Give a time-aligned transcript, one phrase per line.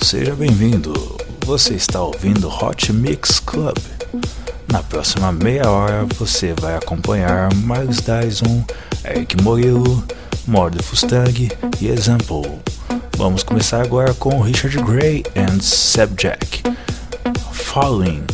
[0.00, 0.92] Seja bem-vindo.
[1.44, 3.76] Você está ouvindo Hot Mix Club.
[4.72, 8.64] Na próxima meia hora você vai acompanhar Miles Dyson,
[9.04, 10.02] Eric Morillo,
[10.46, 11.50] Morde Fustang
[11.80, 12.60] e Example.
[13.16, 16.62] Vamos começar agora com Richard Gray and Subjack.
[17.52, 18.24] Following.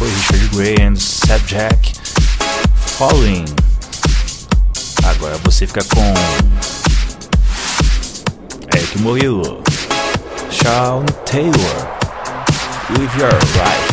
[0.00, 1.92] Foi Richard Gray and Seth Jack,
[2.96, 3.44] Falling.
[5.04, 6.14] Agora você fica com
[8.74, 9.62] Eric Morillo,
[10.50, 11.52] Sean Taylor,
[12.92, 13.89] With Your Life.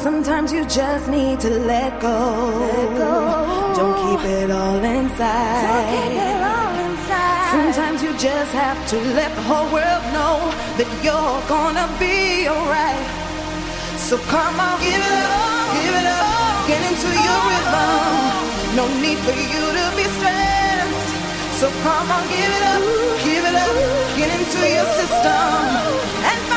[0.00, 2.16] Sometimes you just need to let go.
[2.56, 3.12] Let go.
[3.76, 5.60] Don't keep it all inside.
[5.60, 7.50] Don't keep it all inside.
[7.52, 10.40] Sometimes you just have to let the whole world know
[10.80, 13.04] that you're gonna be alright.
[14.00, 18.80] So come on, give it up, give it up, get into your rhythm.
[18.80, 21.12] No need for you to be stressed.
[21.60, 22.82] So come on, give it up,
[23.20, 23.76] give it up,
[24.16, 26.49] get into your system and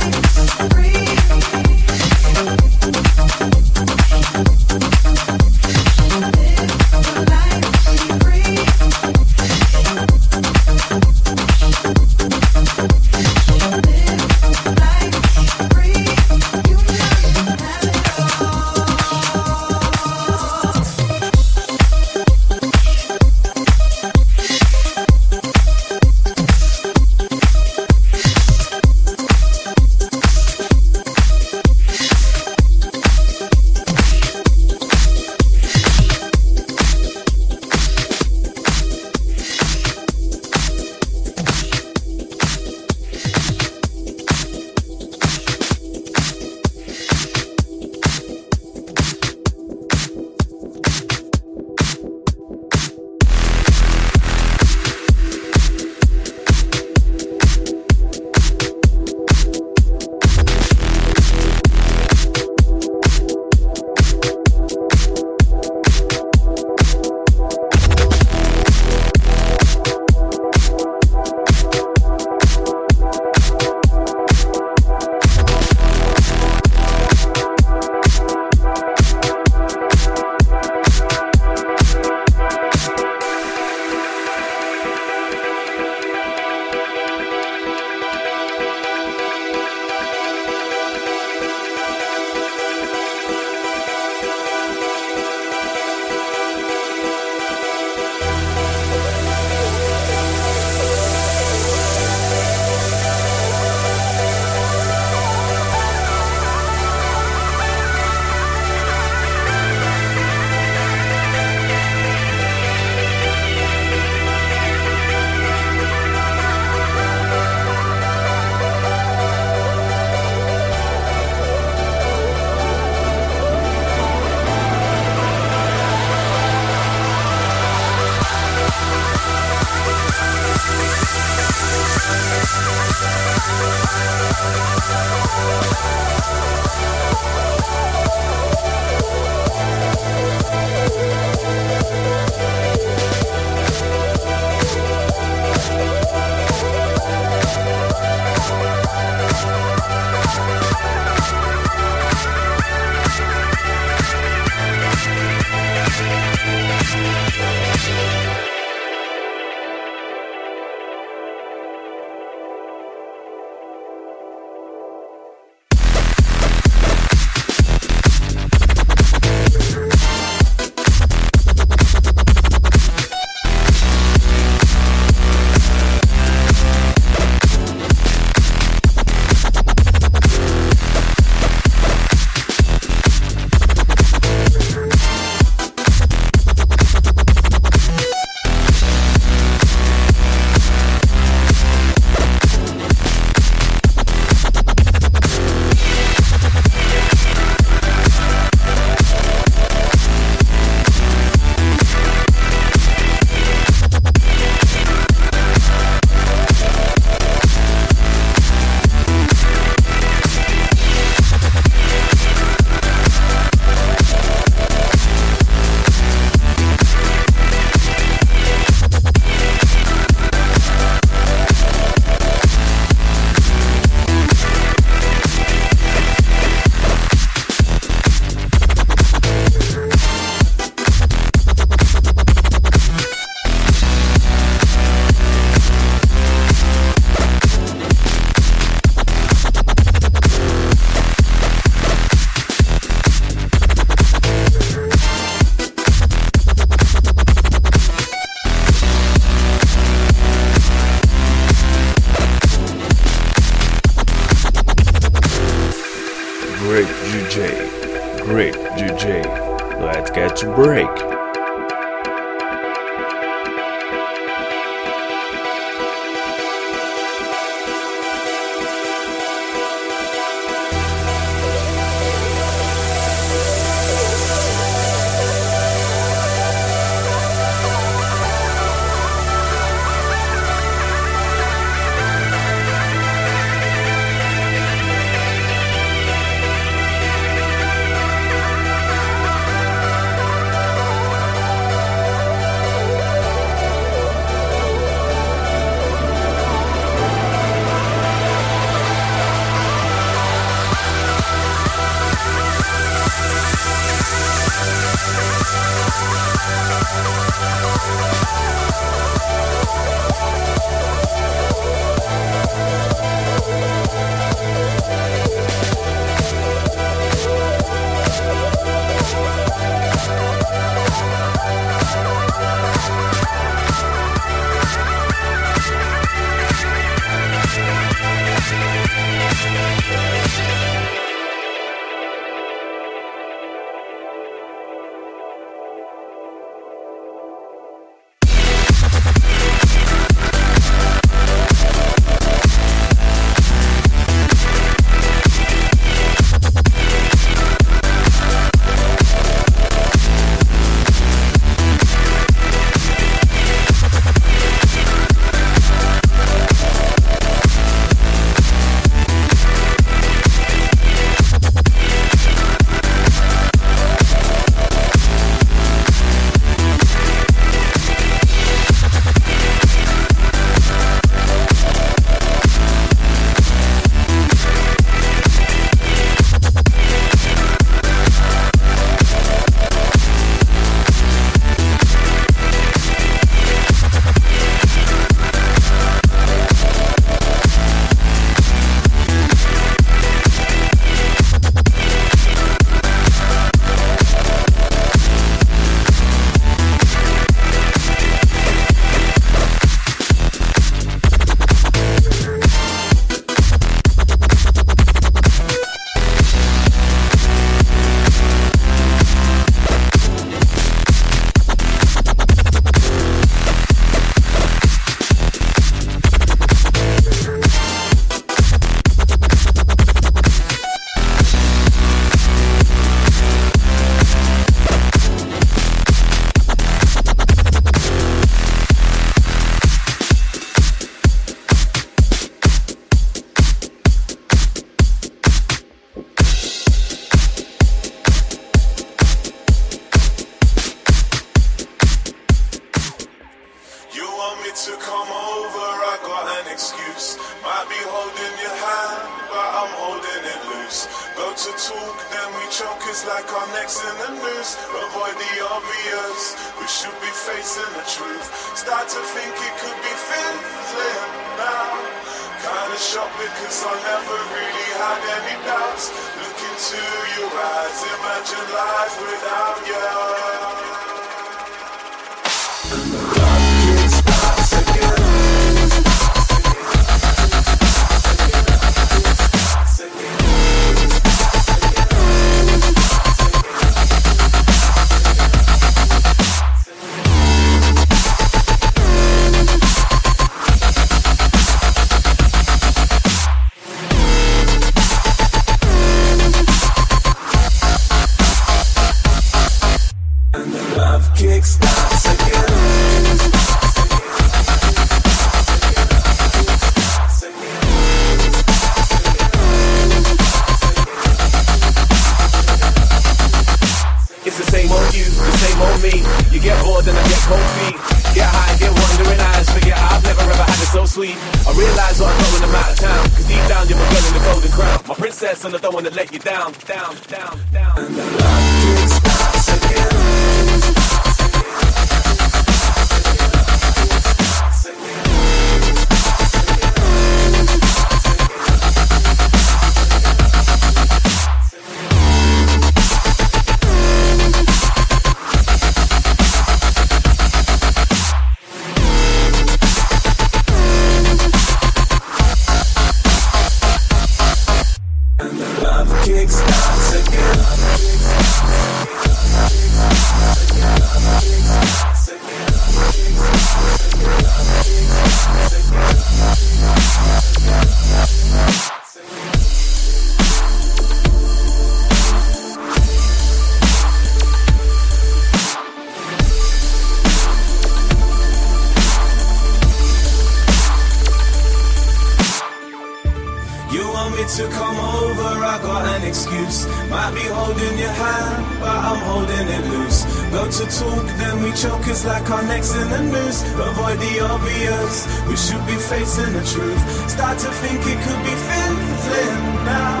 [587.74, 590.04] holding your hand, but I'm holding it loose.
[590.30, 593.42] Go to talk, then we choke, it's like our necks in the noose.
[593.42, 597.10] Avoid the obvious, we should be facing the truth.
[597.10, 600.00] Start to think it could be fizzling now.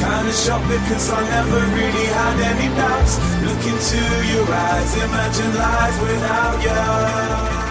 [0.00, 3.18] Kinda shocked because I never really had any doubts.
[3.46, 4.00] Look into
[4.32, 7.61] your eyes, imagine life without you.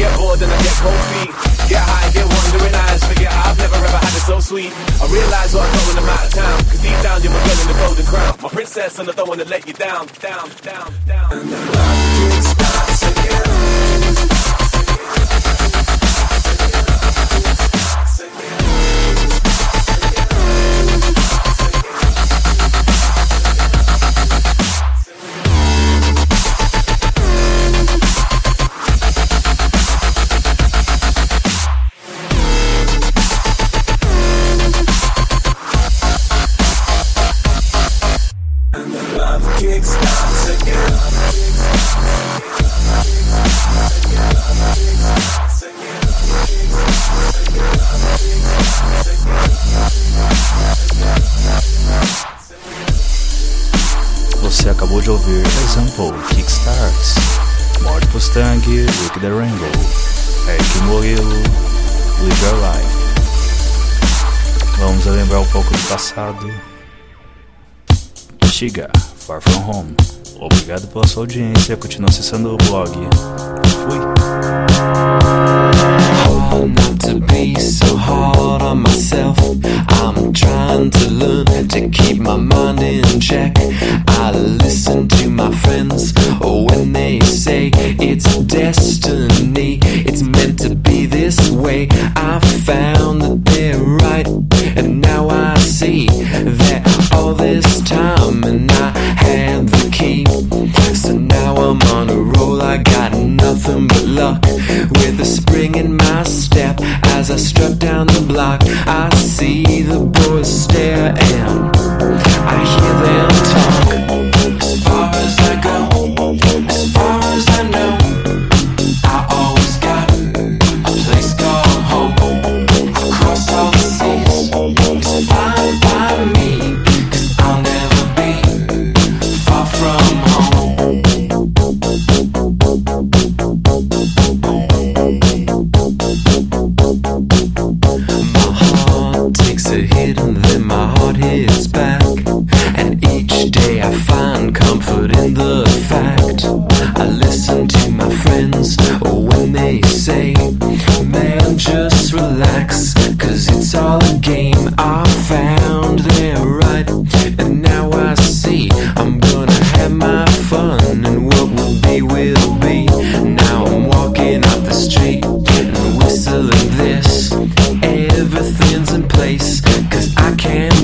[0.00, 1.30] And I get cold feet.
[1.70, 3.04] Get high, get wandering eyes.
[3.04, 4.72] Forget I've never ever had it so sweet.
[5.00, 6.58] I realize what I know when I'm out of town.
[6.66, 8.34] Cause deep down you're my girl in the golden crown.
[8.42, 11.32] My princess and I don't wanna let you down, down, down, down.
[11.32, 12.53] And the
[59.02, 59.70] Rick the Rainbow,
[60.48, 61.38] Eric Murilo,
[62.22, 62.94] Live Your Life.
[64.78, 66.50] Vamos lembrar um pouco do passado.
[68.46, 69.94] Shiga, Far From Home.
[70.40, 72.90] Obrigado pela sua audiência, continua acessando o blog.
[72.90, 73.98] Fui!
[80.04, 83.54] I'm trying to learn to keep my mind in check.
[84.06, 86.12] I listen to my friends
[86.42, 91.88] oh, when they say it's destiny, it's meant to be this way.
[92.16, 94.26] I found that they're right,
[94.76, 98.90] and now I see that all this time, and I
[99.24, 100.26] had the key.
[100.94, 105.96] So now I'm on a roll, I got nothing but luck with a spring in
[105.96, 106.78] my step
[107.16, 108.60] as I strut down the block.
[108.86, 111.73] I see the boys stare and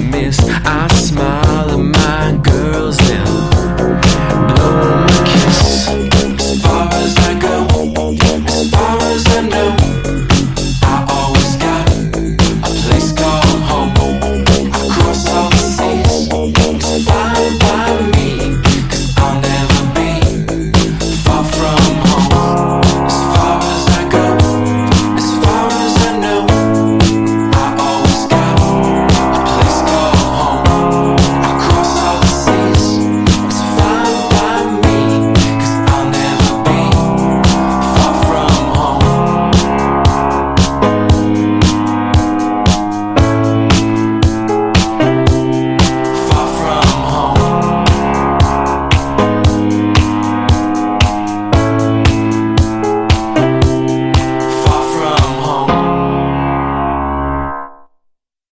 [0.01, 1.50] miss, I smile.